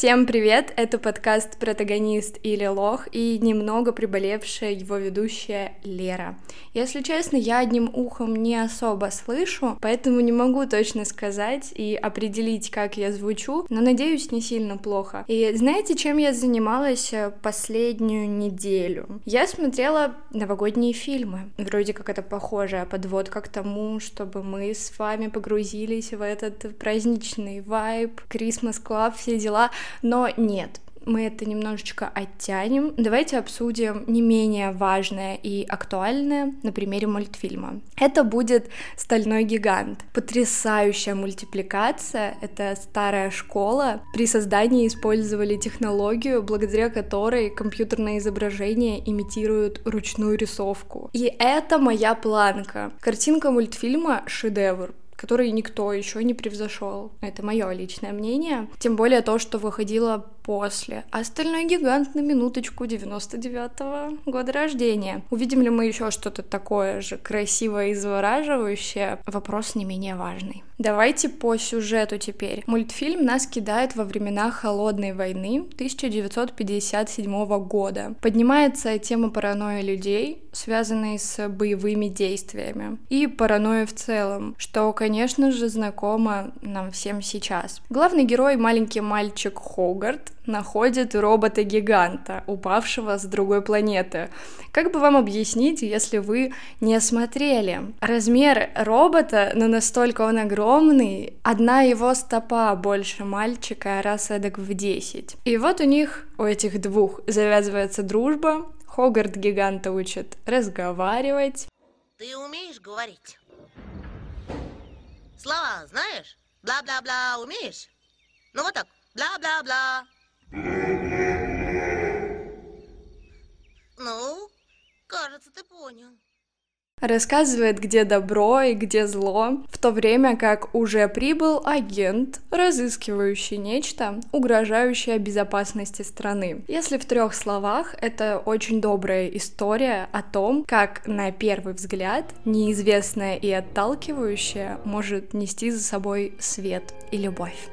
Всем 0.00 0.24
привет! 0.24 0.72
Это 0.76 0.98
подкаст 0.98 1.58
«Протагонист» 1.58 2.38
или 2.42 2.64
«Лох» 2.64 3.06
и 3.12 3.38
немного 3.38 3.92
приболевшая 3.92 4.70
его 4.70 4.96
ведущая 4.96 5.74
Лера. 5.84 6.38
Если 6.72 7.02
честно, 7.02 7.36
я 7.36 7.58
одним 7.58 7.90
ухом 7.92 8.34
не 8.34 8.56
особо 8.56 9.10
слышу, 9.12 9.76
поэтому 9.82 10.20
не 10.20 10.32
могу 10.32 10.64
точно 10.64 11.04
сказать 11.04 11.72
и 11.74 11.94
определить, 11.96 12.70
как 12.70 12.96
я 12.96 13.12
звучу, 13.12 13.66
но 13.68 13.82
надеюсь, 13.82 14.32
не 14.32 14.40
сильно 14.40 14.78
плохо. 14.78 15.26
И 15.28 15.52
знаете, 15.54 15.94
чем 15.94 16.16
я 16.16 16.32
занималась 16.32 17.12
э, 17.12 17.30
последнюю 17.42 18.26
неделю? 18.26 19.20
Я 19.26 19.46
смотрела 19.46 20.14
новогодние 20.30 20.94
фильмы. 20.94 21.50
Вроде 21.58 21.92
как 21.92 22.08
это 22.08 22.22
похожая 22.22 22.86
подводка 22.86 23.42
к 23.42 23.48
тому, 23.48 24.00
чтобы 24.00 24.42
мы 24.42 24.70
с 24.72 24.98
вами 24.98 25.26
погрузились 25.26 26.12
в 26.12 26.22
этот 26.22 26.78
праздничный 26.78 27.60
вайб, 27.60 28.22
Christmas 28.30 28.82
Club, 28.82 29.12
все 29.18 29.38
дела. 29.38 29.70
Но 30.02 30.28
нет, 30.36 30.80
мы 31.06 31.26
это 31.26 31.48
немножечко 31.48 32.10
оттянем. 32.14 32.94
Давайте 32.96 33.38
обсудим 33.38 34.04
не 34.06 34.20
менее 34.20 34.70
важное 34.70 35.34
и 35.42 35.64
актуальное 35.64 36.54
на 36.62 36.72
примере 36.72 37.06
мультфильма. 37.06 37.80
Это 37.96 38.22
будет 38.22 38.68
«Стальной 38.96 39.44
гигант». 39.44 40.04
Потрясающая 40.12 41.14
мультипликация, 41.14 42.36
это 42.42 42.76
старая 42.80 43.30
школа. 43.30 44.02
При 44.12 44.26
создании 44.26 44.86
использовали 44.86 45.56
технологию, 45.56 46.42
благодаря 46.42 46.90
которой 46.90 47.50
компьютерное 47.50 48.18
изображение 48.18 49.00
имитирует 49.10 49.80
ручную 49.84 50.36
рисовку. 50.36 51.10
И 51.12 51.34
это 51.38 51.78
моя 51.78 52.14
планка. 52.14 52.92
Картинка 53.00 53.50
мультфильма— 53.50 54.22
шедевр 54.26 54.92
который 55.20 55.50
никто 55.50 55.92
еще 55.92 56.24
не 56.24 56.32
превзошел. 56.32 57.12
Это 57.20 57.44
мое 57.44 57.70
личное 57.72 58.12
мнение. 58.12 58.70
Тем 58.78 58.96
более 58.96 59.20
то, 59.20 59.38
что 59.38 59.58
выходило 59.58 60.30
после. 60.42 61.04
Остальной 61.10 61.66
гигант 61.66 62.14
на 62.14 62.20
минуточку 62.20 62.84
99-го 62.84 64.30
года 64.30 64.52
рождения. 64.52 65.22
Увидим 65.30 65.62
ли 65.62 65.70
мы 65.70 65.86
еще 65.86 66.10
что-то 66.10 66.42
такое 66.42 67.00
же 67.00 67.16
красивое 67.16 67.88
и 67.88 67.94
завораживающее? 67.94 69.18
Вопрос 69.26 69.74
не 69.74 69.84
менее 69.84 70.16
важный. 70.16 70.64
Давайте 70.80 71.28
по 71.28 71.58
сюжету 71.58 72.16
теперь. 72.16 72.64
Мультфильм 72.66 73.22
нас 73.22 73.46
кидает 73.46 73.96
во 73.96 74.04
времена 74.04 74.50
Холодной 74.50 75.12
войны 75.12 75.66
1957 75.74 77.64
года. 77.66 78.14
Поднимается 78.22 78.98
тема 78.98 79.28
паранойи 79.28 79.82
людей, 79.82 80.42
связанной 80.52 81.18
с 81.18 81.48
боевыми 81.48 82.06
действиями, 82.06 82.96
и 83.10 83.26
паранойи 83.26 83.84
в 83.84 83.94
целом, 83.94 84.54
что, 84.56 84.90
конечно 84.94 85.52
же, 85.52 85.68
знакомо 85.68 86.52
нам 86.62 86.92
всем 86.92 87.20
сейчас. 87.20 87.82
Главный 87.90 88.24
герой— 88.24 88.56
маленький 88.56 89.02
мальчик 89.02 89.58
Хогарт, 89.58 90.32
находит 90.50 91.14
робота-гиганта, 91.14 92.44
упавшего 92.46 93.16
с 93.16 93.24
другой 93.24 93.62
планеты. 93.62 94.28
Как 94.72 94.92
бы 94.92 94.98
вам 94.98 95.16
объяснить, 95.16 95.82
если 95.82 96.18
вы 96.18 96.52
не 96.80 97.00
смотрели? 97.00 97.94
Размер 98.00 98.70
робота, 98.74 99.52
но 99.54 99.66
настолько 99.66 100.22
он 100.22 100.38
огромный, 100.38 101.34
одна 101.42 101.82
его 101.82 102.14
стопа 102.14 102.74
больше 102.76 103.24
мальчика 103.24 104.02
раз 104.02 104.30
эдак 104.30 104.58
в 104.58 104.74
10. 104.74 105.36
И 105.44 105.56
вот 105.56 105.80
у 105.80 105.84
них, 105.84 106.26
у 106.38 106.44
этих 106.44 106.80
двух, 106.80 107.20
завязывается 107.26 108.02
дружба, 108.02 108.66
Хогарт 108.86 109.36
гиганта 109.36 109.92
учит 109.92 110.36
разговаривать. 110.46 111.68
Ты 112.18 112.36
умеешь 112.36 112.80
говорить? 112.80 113.38
Слова 115.38 115.86
знаешь? 115.88 116.36
Бла-бла-бла 116.62 117.38
умеешь? 117.42 117.88
Ну 118.52 118.62
вот 118.62 118.74
так, 118.74 118.86
бла-бла-бла. 119.14 120.04
Ну, 123.98 124.48
кажется, 125.06 125.50
ты 125.54 125.62
понял. 125.64 126.10
Рассказывает, 127.00 127.78
где 127.78 128.04
добро 128.04 128.60
и 128.60 128.74
где 128.74 129.06
зло, 129.06 129.64
в 129.70 129.78
то 129.78 129.90
время 129.90 130.36
как 130.36 130.74
уже 130.74 131.08
прибыл 131.08 131.62
агент, 131.64 132.40
разыскивающий 132.50 133.56
нечто, 133.56 134.20
угрожающее 134.32 135.18
безопасности 135.18 136.02
страны. 136.02 136.62
Если 136.68 136.98
в 136.98 137.06
трех 137.06 137.32
словах, 137.34 137.94
это 138.02 138.38
очень 138.38 138.82
добрая 138.82 139.28
история 139.28 140.08
о 140.12 140.22
том, 140.22 140.64
как 140.66 141.06
на 141.06 141.32
первый 141.32 141.72
взгляд 141.72 142.26
неизвестное 142.44 143.36
и 143.36 143.50
отталкивающее 143.50 144.78
может 144.84 145.32
нести 145.32 145.70
за 145.70 145.82
собой 145.82 146.34
свет 146.38 146.92
и 147.10 147.16
любовь. 147.16 147.70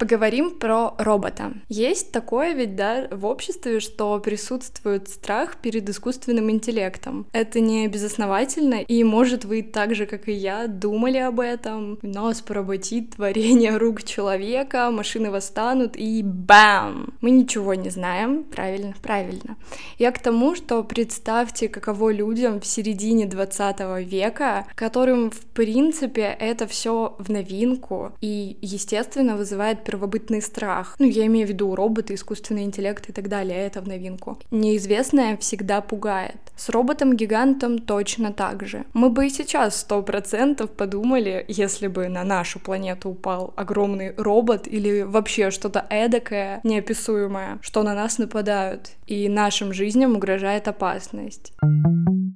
Поговорим 0.00 0.52
про 0.52 0.94
робота. 0.96 1.52
Есть 1.68 2.10
такое 2.10 2.54
ведь, 2.54 2.74
да, 2.74 3.06
в 3.10 3.26
обществе, 3.26 3.80
что 3.80 4.18
присутствует 4.18 5.10
страх 5.10 5.58
перед 5.58 5.86
искусственным 5.90 6.50
интеллектом. 6.50 7.26
Это 7.32 7.60
не 7.60 7.86
безосновательно, 7.86 8.76
и, 8.80 9.04
может, 9.04 9.44
вы 9.44 9.62
так 9.62 9.94
же, 9.94 10.06
как 10.06 10.26
и 10.26 10.32
я, 10.32 10.68
думали 10.68 11.18
об 11.18 11.38
этом. 11.38 11.98
Нас 12.00 12.40
поработит 12.40 13.16
творение 13.16 13.76
рук 13.76 14.02
человека, 14.02 14.90
машины 14.90 15.30
восстанут, 15.30 15.98
и 15.98 16.22
бам! 16.22 17.12
Мы 17.20 17.30
ничего 17.30 17.74
не 17.74 17.90
знаем. 17.90 18.44
Правильно, 18.44 18.94
правильно. 19.02 19.58
Я 19.98 20.12
к 20.12 20.18
тому, 20.18 20.54
что 20.54 20.82
представьте, 20.82 21.68
каково 21.68 22.10
людям 22.10 22.62
в 22.62 22.66
середине 22.66 23.26
20 23.26 23.80
века, 24.08 24.66
которым, 24.74 25.30
в 25.30 25.44
принципе, 25.52 26.34
это 26.40 26.66
все 26.66 27.16
в 27.18 27.30
новинку, 27.30 28.12
и, 28.22 28.56
естественно, 28.62 29.36
вызывает 29.36 29.84
первобытный 29.90 30.40
страх. 30.40 30.94
Ну, 30.98 31.06
я 31.06 31.26
имею 31.26 31.46
в 31.46 31.50
виду 31.50 31.74
роботы, 31.74 32.14
искусственный 32.14 32.64
интеллект 32.64 33.08
и 33.08 33.12
так 33.12 33.28
далее, 33.28 33.58
это 33.66 33.80
в 33.80 33.88
новинку. 33.88 34.38
Неизвестное 34.50 35.36
всегда 35.36 35.80
пугает. 35.80 36.36
С 36.60 36.68
роботом-гигантом 36.68 37.78
точно 37.78 38.34
так 38.34 38.66
же. 38.66 38.84
Мы 38.92 39.08
бы 39.08 39.26
и 39.26 39.30
сейчас 39.30 39.80
сто 39.80 40.02
процентов 40.02 40.70
подумали, 40.70 41.46
если 41.48 41.86
бы 41.86 42.08
на 42.08 42.22
нашу 42.22 42.60
планету 42.60 43.08
упал 43.08 43.54
огромный 43.56 44.12
робот 44.18 44.68
или 44.68 45.00
вообще 45.00 45.50
что-то 45.50 45.86
эдакое, 45.88 46.60
неописуемое, 46.62 47.60
что 47.62 47.82
на 47.82 47.94
нас 47.94 48.18
нападают, 48.18 48.90
и 49.06 49.30
нашим 49.30 49.72
жизням 49.72 50.16
угрожает 50.16 50.68
опасность. 50.68 51.54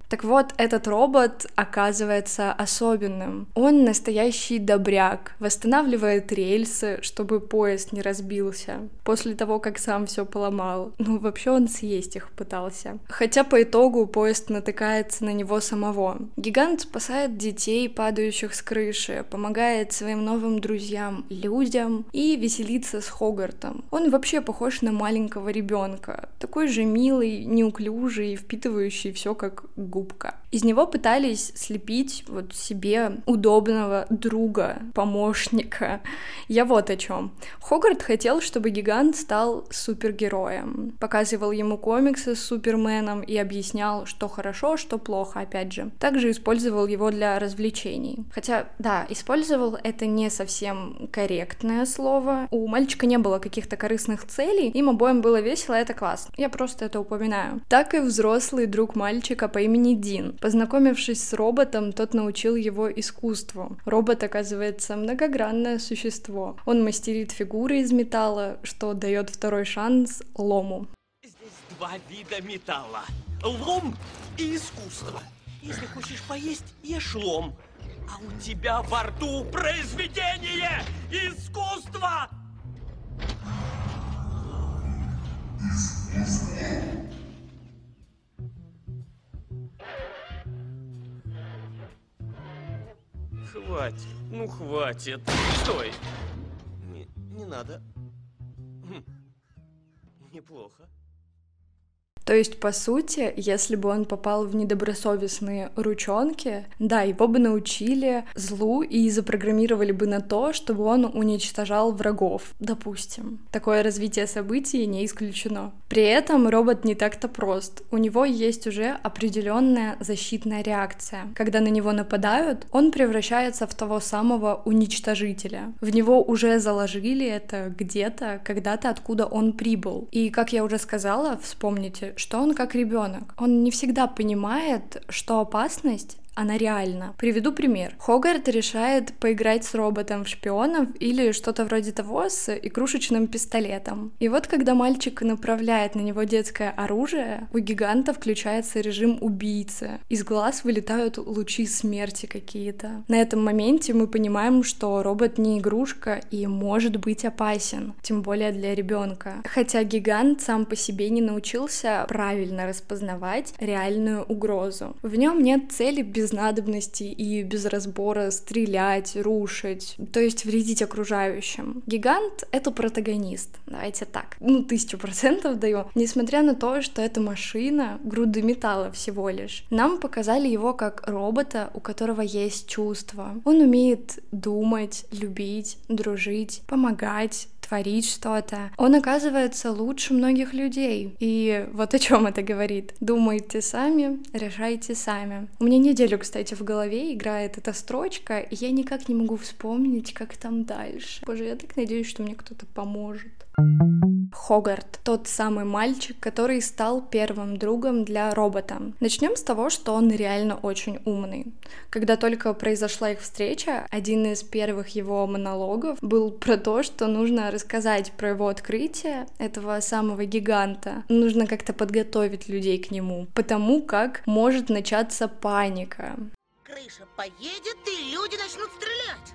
Так 0.09 0.23
вот, 0.23 0.55
этот 0.59 0.87
робот 0.87 1.47
оказывается 1.57 2.53
особенным. 2.53 3.49
Он 3.55 3.85
настоящий 3.85 4.59
добряк, 4.59 5.35
восстанавливает 5.41 6.31
рельсы, 6.31 6.99
чтобы 7.03 7.41
поезд 7.41 7.93
не 7.93 8.01
разбился, 8.01 8.89
после 9.03 9.35
того, 9.35 9.59
как 9.59 9.79
сам 9.79 10.07
все 10.07 10.25
поломал. 10.25 10.93
Ну, 10.99 11.19
вообще 11.19 11.51
он 11.51 11.69
съесть 11.69 12.17
их 12.17 12.31
пытался. 12.31 12.99
Хотя 13.09 13.45
по 13.45 13.63
итогу 13.63 14.07
поезд 14.15 14.49
натыкается 14.49 15.25
на 15.25 15.33
него 15.33 15.59
самого. 15.59 16.21
Гигант 16.37 16.83
спасает 16.83 17.37
детей, 17.37 17.89
падающих 17.89 18.55
с 18.55 18.63
крыши, 18.63 19.27
помогает 19.29 19.93
своим 19.93 20.25
новым 20.25 20.61
друзьям, 20.61 21.27
людям 21.31 22.07
и 22.13 22.37
веселится 22.37 23.01
с 23.01 23.09
Хогартом. 23.09 23.85
Он 23.91 24.11
вообще 24.11 24.41
похож 24.41 24.83
на 24.83 24.93
маленького 24.93 25.49
ребенка, 25.49 26.29
такой 26.39 26.69
же 26.69 26.85
милый, 26.85 27.45
неуклюжий, 27.45 28.37
впитывающий 28.37 29.13
все 29.13 29.35
как 29.35 29.65
губка. 29.75 30.37
Из 30.55 30.63
него 30.63 30.87
пытались 30.87 31.51
слепить 31.57 32.23
вот 32.29 32.55
себе 32.55 33.17
удобного 33.27 34.07
друга, 34.09 34.83
помощника. 34.95 36.01
Я 36.47 36.65
вот 36.65 36.91
о 36.91 36.97
чем. 36.97 37.33
Хогарт 37.61 38.03
хотел, 38.03 38.41
чтобы 38.41 38.71
гигант 38.71 39.17
стал 39.17 39.67
супергероем. 39.73 40.93
Показывал 41.01 41.51
ему 41.51 41.77
комиксы 41.77 42.37
с 42.37 42.45
Суперменом 42.45 43.23
и 43.23 43.37
объяснял, 43.37 44.07
что 44.07 44.29
хорошо, 44.29 44.77
что 44.77 44.97
плохо, 44.97 45.41
опять 45.41 45.73
же. 45.73 45.91
Также 45.99 46.31
использовал 46.31 46.87
его 46.87 47.11
для 47.11 47.41
развлечений. 47.41 48.25
Хотя, 48.33 48.69
да, 48.79 49.07
использовал 49.09 49.77
это 49.83 50.07
не 50.07 50.31
совсем 50.31 51.09
корректное 51.11 51.85
слово. 51.85 52.47
У 52.53 52.69
мальчика 52.69 53.07
не 53.07 53.19
было 53.19 53.41
каких-то 53.41 53.77
корыстных 53.77 54.25
целей, 54.25 54.69
им 54.69 54.89
обоим 54.89 55.21
было 55.21 55.41
весело, 55.41 55.75
это 55.75 55.95
классно. 55.95 56.33
Я 56.37 56.49
просто 56.49 56.85
это 56.85 57.01
упоминаю. 57.01 57.61
Так 57.69 57.95
и 57.95 57.99
взрослый 57.99 58.67
друг 58.67 58.95
мальчика 58.95 59.49
по 59.49 59.59
имени 59.59 59.95
Дин. 59.95 60.39
Познакомившись 60.45 61.27
с 61.27 61.33
роботом, 61.33 61.95
тот 61.95 62.13
научил 62.13 62.55
его 62.55 62.93
искусству. 62.93 63.79
Робот, 63.87 64.23
оказывается, 64.23 64.95
многогранное 64.95 65.79
существо. 65.79 66.59
Он 66.67 66.85
мастерит 66.85 67.33
фигуры 67.33 67.79
из 67.79 67.93
металла, 67.93 68.59
что 68.63 68.93
дает 68.93 69.31
второй 69.31 69.65
шанс 69.65 70.23
лому. 70.35 70.87
Здесь 71.23 71.35
два 71.79 71.93
вида 72.11 72.43
металла. 72.43 73.05
Лом 73.43 73.97
и 74.37 74.57
искусство. 74.57 75.23
Если 75.63 75.87
хочешь 75.87 76.23
поесть, 76.29 76.75
ешь 76.83 77.15
лом. 77.15 77.57
А 78.07 78.19
у 78.19 78.39
тебя 78.39 78.83
во 78.83 79.05
рту 79.05 79.47
произведение 79.51 80.83
искусства! 81.11 81.34
Хватит, 93.85 94.07
ну 94.31 94.49
хватит. 94.49 95.21
Стой. 95.63 95.93
Не, 97.33 97.45
надо. 97.45 97.83
Хм. 98.89 99.05
Неплохо. 100.33 100.89
То 102.25 102.35
есть, 102.35 102.59
по 102.59 102.73
сути, 102.73 103.33
если 103.37 103.77
бы 103.77 103.89
он 103.91 104.05
попал 104.05 104.47
в 104.47 104.57
недобросовестные 104.57 105.71
ручонки, 105.77 106.65
да, 106.79 107.03
его 107.03 107.29
бы 107.29 107.39
научили 107.39 108.25
злу 108.35 108.83
и 108.83 109.11
запрограммировали 109.11 109.93
бы 109.93 110.07
на 110.07 110.21
то, 110.21 110.53
чтобы 110.53 110.85
он 110.85 111.05
уничтожал 111.05 111.93
врагов, 111.93 112.55
допустим. 112.61 113.41
Такое 113.51 113.83
развитие 113.83 114.27
событий 114.27 114.87
не 114.87 115.05
исключено. 115.05 115.73
При 115.89 116.03
этом 116.03 116.49
робот 116.49 116.85
не 116.85 116.95
так-то 116.95 117.29
прост. 117.29 117.83
У 117.91 117.99
него 117.99 118.25
есть 118.25 118.67
уже 118.67 118.97
определенная 119.03 119.97
защитная 120.01 120.63
реакция. 120.63 121.29
Когда 121.35 121.61
на 121.61 121.69
него 121.69 121.93
нападают, 121.93 122.67
он 122.73 122.91
превращается 122.91 123.67
в 123.67 123.75
того 123.75 124.01
самого 124.01 124.63
уничтожителя. 124.65 125.73
В 125.81 125.91
него 125.91 126.23
уже 126.23 126.59
заложили 126.59 127.27
это 127.27 127.73
где-то, 127.79 128.41
когда-то, 128.45 128.91
откуда 128.91 129.27
он 129.27 129.53
прибыл. 129.53 130.09
И, 130.11 130.31
как 130.31 130.53
я 130.53 130.65
уже 130.65 130.79
сказала, 130.79 131.39
вспомните, 131.43 132.14
что 132.17 132.41
он 132.41 132.55
как 132.55 132.75
ребенок. 132.75 133.35
Он 133.39 133.63
не 133.63 133.71
всегда 133.71 134.07
понимает, 134.07 135.03
что 135.09 135.41
опасность 135.41 136.19
она 136.35 136.57
реальна. 136.57 137.15
Приведу 137.19 137.53
пример. 137.53 137.95
Хогарт 137.99 138.49
решает 138.49 139.13
поиграть 139.15 139.65
с 139.65 139.75
роботом 139.75 140.25
в 140.25 140.29
шпионов 140.29 140.89
или 141.01 141.33
что-то 141.33 141.65
вроде 141.65 141.93
того 141.93 142.29
с 142.29 142.55
игрушечным 142.55 143.27
пистолетом. 143.27 144.13
И 144.19 144.29
вот 144.29 144.47
когда 144.47 144.75
мальчик 144.75 145.23
направляет 145.23 145.95
на 145.95 146.01
него 146.01 146.25
детское 146.25 146.71
оружие, 146.71 147.49
у 147.53 147.59
гиганта 147.59 148.13
включается 148.13 148.81
режим 148.81 149.19
убийцы. 149.21 150.01
Из 150.09 150.25
глаз 150.25 150.65
вылетают 150.65 151.19
лучи 151.19 151.67
смерти 151.67 152.27
какие-то. 152.27 153.05
На 153.09 153.17
этом 153.17 153.45
моменте 153.45 153.95
мы 153.95 154.07
понимаем, 154.07 154.63
что 154.65 155.03
робот 155.03 155.39
не 155.39 155.59
игрушка 155.59 156.21
и 156.31 156.47
может 156.47 156.97
быть 156.97 157.25
опасен, 157.25 157.95
тем 158.03 158.23
более 158.23 158.53
для 158.53 158.75
ребенка. 158.75 159.43
Хотя 159.45 159.83
гигант 159.85 160.41
сам 160.41 160.67
по 160.67 160.77
себе 160.77 161.11
не 161.11 161.21
научился 161.21 162.05
правильно 162.09 162.67
распознавать 162.67 163.55
реальную 163.59 164.23
угрозу. 164.25 164.97
В 165.03 165.15
нем 165.17 165.43
нет 165.43 165.71
цели 165.71 166.03
без 166.03 166.24
без 166.25 166.33
надобности 166.33 167.03
и 167.03 167.43
без 167.43 167.67
разбора 167.67 168.31
стрелять, 168.31 169.15
рушить, 169.15 169.97
то 170.11 170.21
есть 170.21 170.47
вредить 170.47 170.81
окружающим. 170.81 171.83
Гигант— 171.87 172.45
это 172.51 172.71
протагонист, 172.71 173.51
давайте 173.67 174.07
так, 174.07 174.39
ну, 174.41 174.65
тысячу 174.65 174.97
процентов 174.97 175.59
даю. 175.59 175.85
Несмотря 175.95 176.43
на 176.43 176.55
то, 176.55 176.81
что 176.81 177.03
это 177.03 177.21
машина, 177.21 178.01
груды 178.03 178.41
металла 178.41 178.91
всего 178.91 179.29
лишь, 179.29 179.67
нам 179.69 180.01
показали 180.01 180.49
его 180.49 180.73
как 180.73 181.07
робота, 181.07 181.71
у 181.75 181.81
которого 181.81 182.23
есть 182.23 182.69
чувства. 182.69 183.35
Он 183.45 183.61
умеет 183.61 184.21
думать, 184.33 185.05
любить, 185.13 185.77
дружить, 185.89 186.63
помогать, 186.67 187.49
творить 187.67 188.09
что-то, 188.09 188.71
он 188.77 188.95
оказывается 188.95 189.73
лучше 189.73 190.15
многих 190.15 190.55
людей. 190.55 191.17
И 191.21 191.67
вот 191.73 191.95
о 191.95 191.99
чем 191.99 192.27
это 192.27 192.43
говорит. 192.43 192.95
Думайте 193.01 193.61
сами, 193.61 194.19
решайте 194.33 194.95
сами. 194.95 195.49
У 195.59 195.65
меня 195.65 195.79
неделю, 195.79 196.19
кстати, 196.19 196.55
в 196.55 196.63
голове 196.63 197.15
играет 197.15 197.59
эта 197.59 197.73
строчка, 197.73 198.39
и 198.39 198.55
я 198.55 198.71
никак 198.71 199.09
не 199.09 199.15
могу 199.15 199.37
вспомнить, 199.37 200.13
как 200.13 200.37
там 200.37 200.65
дальше. 200.65 201.23
Боже, 201.27 201.45
я 201.45 201.57
так 201.57 201.77
надеюсь, 201.77 202.09
что 202.09 202.23
мне 202.23 202.35
кто-то 202.35 202.67
поможет. 202.67 203.33
Хогарт, 204.47 205.01
тот 205.05 205.27
самый 205.27 205.65
мальчик, 205.65 206.21
который 206.21 206.61
стал 206.61 207.01
первым 207.01 207.57
другом 207.57 208.05
для 208.05 208.35
робота. 208.35 208.93
Начнем 209.01 209.37
с 209.37 209.43
того, 209.43 209.71
что 209.71 209.95
он 209.95 210.11
реально 210.11 210.57
очень 210.57 211.01
умный. 211.07 211.55
Когда 211.89 212.19
только 212.19 212.53
произошла 212.53 213.13
их 213.13 213.21
встреча, 213.21 213.87
один 213.91 214.27
из 214.27 214.43
первых 214.43 214.89
его 214.89 215.27
монологов 215.27 215.99
был 216.03 216.31
про 216.31 216.59
то, 216.59 216.83
что 216.83 217.07
нужно 217.07 217.51
рассказать 217.51 218.13
про 218.13 218.29
его 218.29 218.49
открытие, 218.49 219.27
этого 219.39 219.81
самого 219.81 220.27
гиганта. 220.27 221.05
Нужно 221.09 221.47
как-то 221.47 221.73
подготовить 221.73 222.47
людей 222.47 222.77
к 222.77 222.91
нему, 222.91 223.29
потому 223.35 223.81
как 223.81 224.21
может 224.27 224.69
начаться 224.69 225.27
паника. 225.27 226.19
Крыша 226.65 227.07
поедет, 227.17 227.79
и 227.87 228.13
люди 228.13 228.37
начнут 228.37 228.69
стрелять. 228.77 229.33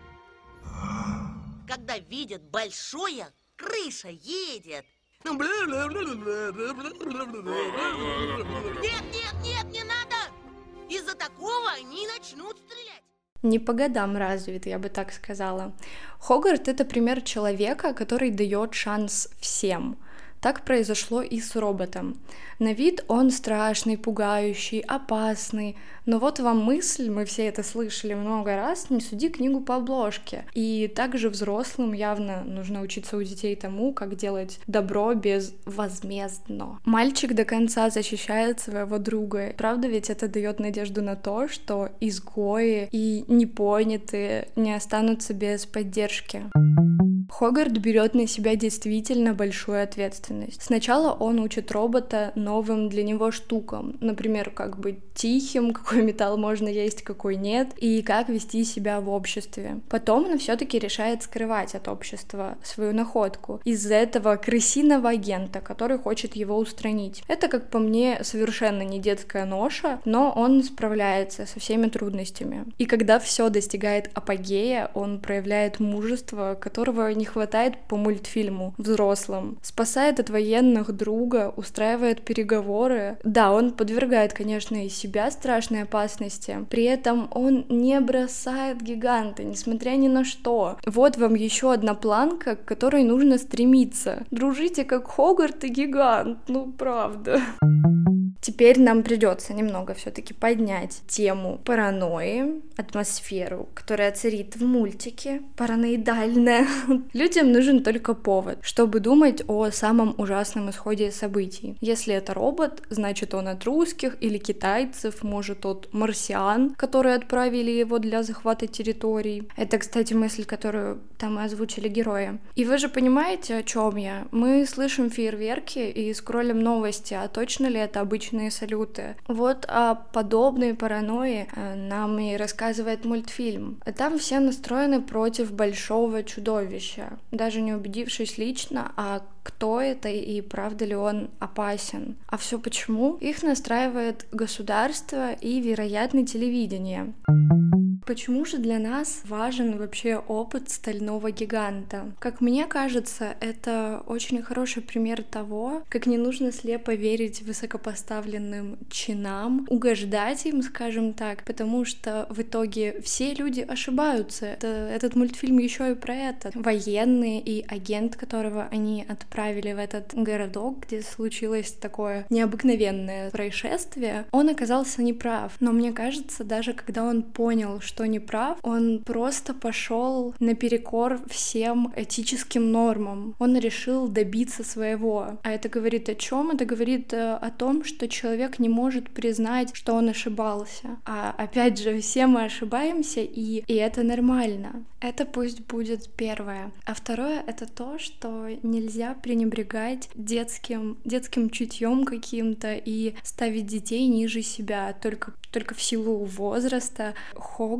Когда 1.67 1.97
видят 1.97 2.44
большое 2.51 3.25
крыша 3.59 4.09
едет. 4.09 4.85
Нет, 8.81 9.04
нет, 9.13 9.36
нет, 9.44 9.66
не 9.71 9.83
надо! 9.83 10.16
Из-за 10.89 11.16
такого 11.16 11.71
они 11.77 12.07
начнут 12.07 12.57
стрелять. 12.57 13.04
Не 13.44 13.60
по 13.60 13.74
годам 13.74 14.18
развит, 14.18 14.66
я 14.66 14.80
бы 14.80 14.89
так 14.89 15.12
сказала. 15.12 15.74
Хогарт— 16.19 16.68
это 16.69 16.86
пример 16.86 17.21
человека, 17.21 17.94
который 17.94 18.31
дает 18.31 18.74
шанс 18.74 19.30
всем— 19.39 19.98
так 20.41 20.63
произошло 20.63 21.21
и 21.21 21.39
с 21.39 21.56
роботом. 21.56 22.18
На 22.59 22.74
вид 22.74 23.03
он 23.07 23.31
страшный, 23.31 23.97
пугающий, 23.97 24.80
опасный, 24.80 25.77
но 26.06 26.19
вот 26.19 26.39
вам 26.39 26.59
мысль, 26.63 27.09
мы 27.09 27.25
все 27.25 27.45
это 27.45 27.62
слышали 27.62 28.15
много 28.15 28.56
раз, 28.56 28.89
не 28.89 29.00
суди 29.00 29.30
книгу 29.30 29.62
по 29.62 29.75
обложке. 29.75 30.45
И 30.53 30.91
также 30.94 31.30
взрослым 31.30 31.94
явно 31.94 32.44
нужно 32.44 32.81
учиться 32.81 33.15
у 33.15 33.24
детей 33.24 33.56
тому, 33.56 33.94
как 33.94 34.15
делать 34.15 34.59
добро 34.65 35.13
без 35.13 35.53
возмездно. 35.65 36.80
Мальчик 36.83 37.33
до 37.33 37.45
конца 37.45 37.89
защищает 37.89 38.59
своего 38.59 38.97
друга. 38.97 39.53
Правда 39.57 39.88
ведь 39.88 40.09
это 40.09 40.27
дает 40.27 40.59
надежду 40.59 41.01
на 41.01 41.15
то, 41.15 41.47
что 41.47 41.89
изгои 42.00 42.89
и 42.92 43.24
непонятые 43.27 44.47
не 44.56 44.74
останутся 44.74 45.33
без 45.33 45.65
поддержки. 45.65 46.44
Хогарт 47.30 47.78
берет 47.78 48.14
на 48.14 48.28
себя 48.28 48.56
действительно 48.56 49.34
большую 49.34 49.84
ответственность. 49.84 50.62
Сначала 50.62 51.14
он 51.14 51.40
учит 51.40 51.72
робота 51.72 52.31
новым 52.36 52.90
для 52.90 53.04
него 53.04 53.31
штукам, 53.31 53.98
например, 54.02 54.50
как 54.50 54.80
быть 54.80 55.00
тихим, 55.14 55.74
какой 55.74 56.02
металл 56.02 56.38
можно 56.38 56.68
есть, 56.68 57.04
какой 57.04 57.36
нет, 57.36 57.70
и 57.78 58.02
как 58.02 58.30
вести 58.30 58.64
себя 58.64 59.02
в 59.02 59.10
обществе. 59.10 59.80
Потом 59.90 60.26
он 60.26 60.38
все-таки 60.38 60.80
решает 60.80 61.24
скрывать 61.24 61.76
от 61.76 61.88
общества 61.88 62.58
свою 62.64 62.94
находку 62.94 63.62
из-за 63.64 63.96
этого 63.96 64.36
крысиного 64.36 65.10
агента, 65.10 65.62
который 65.62 65.98
хочет 65.98 66.36
его 66.36 66.58
устранить. 66.58 67.24
Это, 67.28 67.48
как 67.48 67.70
по 67.70 67.80
мне, 67.80 68.20
совершенно 68.24 68.81
не 68.84 69.00
детская 69.00 69.46
ноша, 69.46 70.00
но 70.06 70.31
он 70.36 70.64
справляется 70.64 71.45
со 71.45 71.59
всеми 71.59 71.88
трудностями. 71.88 72.66
И 72.78 72.86
когда 72.86 73.19
все 73.19 73.50
достигает 73.50 74.09
апогея, 74.14 74.92
он 74.94 75.19
проявляет 75.19 75.80
мужество, 75.80 76.57
которого 76.59 77.12
не 77.19 77.26
хватает 77.26 77.76
по 77.88 77.97
мультфильму 77.97 78.73
взрослым. 78.78 79.59
Спасает 79.61 80.19
от 80.19 80.30
военных 80.30 80.92
друга, 80.94 81.54
устраивает 81.56 82.21
переговоры. 82.21 83.18
Да, 83.23 83.52
он 83.52 83.71
подвергает, 83.71 84.33
конечно, 84.33 84.85
и 84.85 84.90
себя 84.90 85.30
страшной 85.30 85.83
опасности. 85.83 86.66
При 86.69 86.85
этом 86.85 87.30
он 87.31 87.66
не 87.69 87.99
бросает 87.99 88.81
гиганта, 88.81 89.44
несмотря 89.44 89.92
ни 89.92 90.07
на 90.07 90.23
что. 90.23 90.78
Вот 90.85 91.18
вам 91.18 91.35
еще 91.35 91.73
одна 91.73 91.94
планка, 91.94 92.56
к 92.56 92.66
которой 92.66 93.04
нужно 93.04 93.38
стремиться. 93.38 94.23
Дружите 94.31 94.85
как 94.85 95.07
Хогарт 95.07 95.64
и 95.66 95.68
гигант, 95.68 96.40
ну 96.47 96.71
правда. 96.71 97.42
Теперь 98.59 98.81
нам 98.81 99.04
придется 99.04 99.54
немного 99.54 99.94
все-таки 99.94 100.33
поднять 100.33 101.01
тему 101.07 101.61
паранойи, 101.63 102.61
атмосферу, 102.75 103.69
которая 103.73 104.11
царит 104.11 104.57
в 104.57 104.66
мультике, 104.66 105.44
параноидальная. 105.56 106.68
Людям 107.13 107.54
нужен 107.54 107.83
только 107.83 108.13
повод, 108.13 108.57
чтобы 108.61 108.99
думать 108.99 109.44
о 109.47 109.69
самом 109.71 110.13
ужасном 110.18 110.71
исходе 110.71 111.09
событий. 111.09 111.78
Если 111.80 112.13
это 112.13 112.33
робот, 112.33 112.83
значит 112.89 113.33
он 113.33 113.47
от 113.47 113.63
русских 113.63 114.18
или 114.19 114.37
китайцев, 114.37 115.23
может 115.23 115.66
от 115.66 115.87
марсиан, 115.94 116.71
которые 116.71 117.16
отправили 117.16 117.71
его 117.71 117.97
для 117.97 118.23
захвата 118.23 118.68
территорий. 118.68 119.47
Это, 119.56 119.78
кстати, 119.78 120.13
мысль, 120.13 120.44
которую 120.44 120.99
там 121.18 121.39
и 121.39 121.44
озвучили 121.44 121.87
герои. 121.87 122.39
И 122.56 122.66
вы 122.66 122.78
же 122.78 122.89
понимаете, 122.89 123.56
о 123.56 123.63
чем 123.63 123.95
я? 123.95 124.28
Мы 124.31 124.66
слышим 124.66 125.09
фейерверки 125.09 125.80
и 125.80 126.13
скроллим 126.13 126.59
новости, 126.59 127.13
а 127.13 127.30
точно 127.30 127.68
ли 127.68 127.80
это 127.80 128.01
обычно 128.01 128.48
обычные 128.49 128.51
салюты. 128.51 129.15
Вот 129.27 129.65
о 129.68 129.95
подобной 129.95 130.73
паранойи 130.73 131.47
э, 131.56 131.75
нам 131.75 132.19
и 132.19 132.35
рассказывает 132.35 133.06
мультфильм. 133.06 133.79
Там 133.97 134.18
все 134.18 134.39
настроены 134.39 135.01
против 135.01 135.51
большого 135.53 136.23
чудовища, 136.23 137.18
даже 137.31 137.61
не 137.61 137.73
убедившись 137.73 138.37
лично, 138.37 138.91
а 138.95 139.21
кто 139.44 139.81
это 139.81 140.09
и 140.09 140.41
правда 140.41 140.85
ли 140.85 140.95
он 140.95 141.29
опасен. 141.39 142.15
А 142.27 142.37
все 142.37 142.59
почему? 142.59 143.18
Их 143.21 143.44
настраивает 143.44 144.25
государство 144.31 145.31
и, 145.31 145.61
вероятно, 145.61 146.25
телевидение. 146.25 147.13
Почему 148.09 148.44
же 148.44 148.57
для 148.57 148.80
нас 148.80 149.21
важен 149.25 149.78
вообще 149.78 150.16
опыт 150.16 150.71
стального 150.71 151.30
гиганта? 151.30 152.11
Как 152.18 152.42
мне 152.42 152.66
кажется, 152.66 153.35
это 153.39 154.01
очень 154.07 154.42
хороший 154.42 154.81
пример 154.81 155.21
того, 155.21 155.83
как 155.89 156.07
не 156.07 156.18
нужно 156.18 156.51
слепо 156.51 156.95
верить 156.95 157.44
высокопоставленным 157.44 158.80
чинам, 158.89 159.68
угождать 159.69 160.47
им, 160.47 160.63
скажем 160.63 161.13
так, 161.13 161.44
потому 161.44 161.85
что 161.85 162.25
в 162.31 162.42
итоге 162.42 162.99
все 163.04 163.35
люди 163.35 163.61
ошибаются. 163.61 164.47
Это, 164.47 164.68
этот 164.68 165.16
мультфильм 165.16 165.59
еще 165.59 165.92
и 165.92 165.94
про 165.94 166.16
это. 166.16 166.51
Военные 166.56 167.39
и 167.39 167.63
агент, 167.68 168.16
которого 168.16 168.69
они 168.71 169.06
отправили 169.07 169.73
в 169.73 169.78
этот 169.78 170.16
городок, 170.16 170.87
где 170.87 171.04
случилось 171.04 171.73
такое 171.73 172.25
необыкновенное 172.31 173.30
происшествие, 173.30 174.25
он 174.31 174.49
оказался 174.49 175.04
неправ. 175.04 175.54
Но 175.59 175.71
мне 175.73 175.94
кажется, 175.94 176.44
даже 176.44 176.73
когда 176.73 177.04
он 177.04 177.21
понял, 177.21 177.80
что 177.81 177.98
неправ, 178.06 178.57
он 178.63 179.03
просто 179.06 179.53
пошел 179.53 180.33
наперекор 180.39 181.19
всем 181.27 181.94
этическим 181.95 182.71
нормам. 182.71 183.35
Он 183.39 183.57
решил 183.57 184.07
добиться 184.07 184.63
своего. 184.63 185.39
А 185.44 185.51
это 185.51 185.69
говорит 185.69 186.09
о 186.09 186.15
чем? 186.15 186.51
Это 186.51 186.65
говорит 186.65 187.13
э, 187.13 187.33
о 187.33 187.49
том, 187.51 187.83
что 187.83 188.07
человек 188.07 188.59
не 188.59 188.69
может 188.69 189.09
признать, 189.09 189.75
что 189.75 189.94
он 189.94 190.09
ошибался. 190.09 190.97
А 191.06 191.33
опять 191.37 191.79
же, 191.79 191.99
все 191.99 192.27
мы 192.27 192.45
ошибаемся, 192.45 193.21
и, 193.21 193.63
и 193.68 193.73
это 193.75 194.03
нормально. 194.03 194.85
Это 195.01 195.25
пусть 195.25 195.61
будет 195.65 196.09
первое. 196.09 196.71
А 196.85 196.94
второе— 196.94 197.44
это 197.47 197.65
то, 197.65 197.97
что 197.99 198.49
нельзя 198.63 199.13
пренебрегать 199.13 200.09
детским, 200.13 200.97
детским 201.06 201.49
чутьем 201.49 202.03
каким-то 202.03 202.73
и 202.73 203.15
ставить 203.23 203.65
детей 203.65 204.07
ниже 204.07 204.41
себя 204.41 204.94
только, 205.01 205.33
только 205.51 205.73
в 205.73 205.81
силу 205.81 206.25
возраста. 206.25 207.13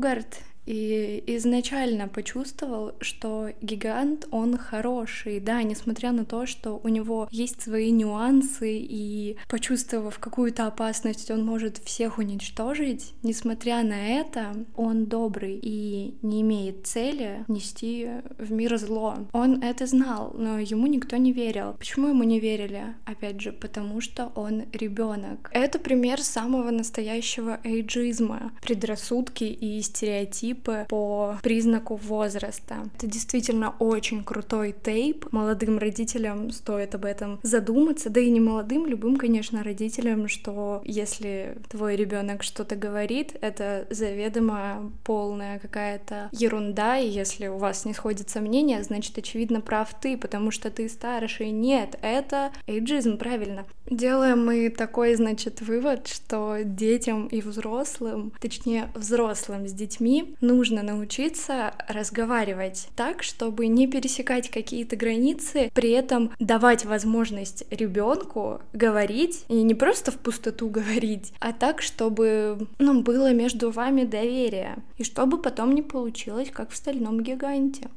Хогарт 0.00 0.40
и 0.66 1.22
изначально 1.26 2.08
почувствовал, 2.08 2.92
что 3.00 3.50
гигант, 3.60 4.26
он 4.30 4.56
хороший, 4.56 5.40
да, 5.40 5.62
несмотря 5.62 6.12
на 6.12 6.24
то, 6.24 6.46
что 6.46 6.80
у 6.82 6.88
него 6.88 7.28
есть 7.30 7.62
свои 7.62 7.90
нюансы, 7.90 8.78
и 8.78 9.36
почувствовав 9.48 10.18
какую-то 10.18 10.66
опасность, 10.66 11.30
он 11.30 11.44
может 11.44 11.78
всех 11.78 12.18
уничтожить, 12.18 13.14
несмотря 13.22 13.82
на 13.82 14.20
это, 14.20 14.52
он 14.76 15.06
добрый 15.06 15.58
и 15.60 16.18
не 16.22 16.42
имеет 16.42 16.86
цели 16.86 17.44
нести 17.48 18.08
в 18.38 18.52
мир 18.52 18.76
зло. 18.78 19.16
Он 19.32 19.62
это 19.62 19.86
знал, 19.86 20.34
но 20.36 20.58
ему 20.58 20.86
никто 20.86 21.16
не 21.16 21.32
верил. 21.32 21.74
Почему 21.78 22.08
ему 22.08 22.22
не 22.22 22.40
верили? 22.40 22.94
Опять 23.04 23.40
же, 23.40 23.52
потому 23.52 24.00
что 24.00 24.32
он 24.34 24.64
ребенок. 24.72 25.50
Это 25.52 25.78
пример 25.78 26.20
самого 26.20 26.70
настоящего 26.70 27.58
эйджизма, 27.64 28.52
предрассудки 28.62 29.44
и 29.44 29.80
стереотипы 29.82 30.49
типы 30.50 30.86
по 30.88 31.38
признаку 31.42 31.94
возраста. 31.94 32.76
Это 32.96 33.06
действительно 33.06 33.74
очень 33.78 34.24
крутой 34.24 34.74
тейп. 34.82 35.26
Молодым 35.30 35.78
родителям 35.78 36.50
стоит 36.50 36.94
об 36.94 37.04
этом 37.04 37.38
задуматься, 37.42 38.10
да 38.10 38.20
и 38.20 38.30
не 38.30 38.40
молодым, 38.40 38.86
любым, 38.86 39.16
конечно, 39.16 39.62
родителям, 39.62 40.26
что 40.26 40.82
если 40.84 41.58
твой 41.68 41.94
ребенок 41.94 42.42
что-то 42.42 42.74
говорит, 42.74 43.36
это 43.40 43.86
заведомо 43.90 44.90
полная 45.04 45.60
какая-то 45.60 46.28
ерунда, 46.32 46.98
и 46.98 47.08
если 47.08 47.46
у 47.46 47.58
вас 47.58 47.84
не 47.84 47.94
сходится 47.94 48.40
мнение, 48.40 48.82
значит, 48.82 49.16
очевидно, 49.18 49.60
прав 49.60 49.88
ты, 50.00 50.16
потому 50.16 50.50
что 50.50 50.70
ты 50.70 50.88
старший. 50.88 51.50
Нет, 51.50 51.96
это 52.02 52.50
эйджизм, 52.66 53.18
правильно. 53.18 53.66
Делаем 53.88 54.44
мы 54.44 54.70
такой, 54.70 55.14
значит, 55.14 55.60
вывод, 55.60 56.06
что 56.06 56.58
детям 56.64 57.26
и 57.26 57.40
взрослым, 57.40 58.32
точнее, 58.40 58.88
взрослым 58.94 59.66
с 59.66 59.72
детьми 59.72 60.36
нужно 60.40 60.82
научиться 60.82 61.74
разговаривать 61.88 62.88
так, 62.96 63.22
чтобы 63.22 63.66
не 63.66 63.86
пересекать 63.86 64.50
какие-то 64.50 64.96
границы, 64.96 65.70
при 65.74 65.90
этом 65.90 66.30
давать 66.38 66.84
возможность 66.84 67.64
ребенку 67.70 68.60
говорить, 68.72 69.44
и 69.48 69.62
не 69.62 69.74
просто 69.74 70.10
в 70.10 70.16
пустоту 70.16 70.68
говорить, 70.70 71.32
а 71.40 71.52
так, 71.52 71.82
чтобы 71.82 72.68
ну, 72.78 73.02
было 73.02 73.32
между 73.32 73.70
вами 73.70 74.04
доверие, 74.04 74.78
и 74.98 75.04
чтобы 75.04 75.40
потом 75.40 75.74
не 75.74 75.82
получилось, 75.82 76.50
как 76.50 76.70
в 76.70 76.76
стальном 76.76 77.22
гиганте. 77.22 77.88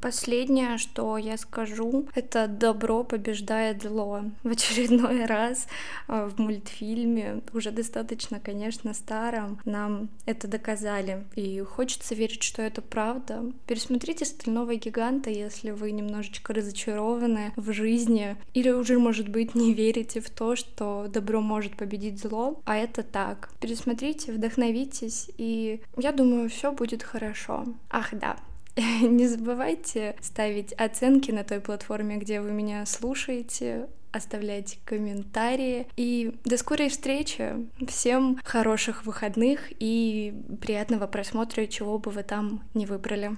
Последнее, 0.00 0.78
что 0.78 1.16
я 1.16 1.36
скажу, 1.36 2.08
это 2.14 2.48
добро 2.48 3.04
побеждает 3.04 3.82
зло. 3.82 4.22
В 4.42 4.48
очередной 4.48 5.24
раз 5.26 5.68
э, 6.08 6.28
в 6.28 6.40
мультфильме, 6.40 7.40
уже 7.52 7.70
достаточно, 7.70 8.40
конечно, 8.40 8.94
старом, 8.94 9.60
нам 9.64 10.08
это 10.26 10.48
доказали. 10.48 11.24
И 11.34 11.60
хочется 11.60 12.14
верить, 12.14 12.42
что 12.42 12.62
это 12.62 12.82
правда. 12.82 13.44
Пересмотрите 13.66 14.24
«Стального 14.24 14.74
гиганта», 14.74 15.30
если 15.30 15.70
вы 15.70 15.92
немножечко 15.92 16.52
разочарованы 16.52 17.52
в 17.56 17.72
жизни, 17.72 18.36
или 18.54 18.70
уже, 18.70 18.98
может 18.98 19.28
быть, 19.28 19.54
не 19.54 19.74
верите 19.74 20.20
в 20.20 20.30
то, 20.30 20.56
что 20.56 21.06
добро 21.08 21.40
может 21.40 21.76
победить 21.76 22.20
зло, 22.20 22.60
а 22.64 22.76
это 22.76 23.02
так. 23.02 23.50
Пересмотрите, 23.60 24.32
вдохновитесь, 24.32 25.30
и 25.38 25.82
я 25.96 26.12
думаю, 26.12 26.50
все 26.50 26.72
будет 26.72 27.02
хорошо. 27.02 27.66
Ах, 27.90 28.10
да, 28.12 28.36
Не 29.02 29.26
забывайте 29.26 30.16
ставить 30.20 30.72
оценки 30.74 31.30
на 31.30 31.44
той 31.44 31.60
платформе, 31.60 32.16
где 32.16 32.40
вы 32.40 32.52
меня 32.52 32.86
слушаете, 32.86 33.88
оставлять 34.12 34.78
комментарии. 34.84 35.86
И 35.96 36.34
до 36.44 36.56
скорой 36.56 36.88
встречи. 36.88 37.54
Всем 37.86 38.38
хороших 38.44 39.04
выходных 39.04 39.72
и 39.78 40.34
приятного 40.60 41.06
просмотра, 41.06 41.66
чего 41.66 41.98
бы 41.98 42.10
вы 42.10 42.22
там 42.22 42.62
не 42.74 42.86
выбрали. 42.86 43.36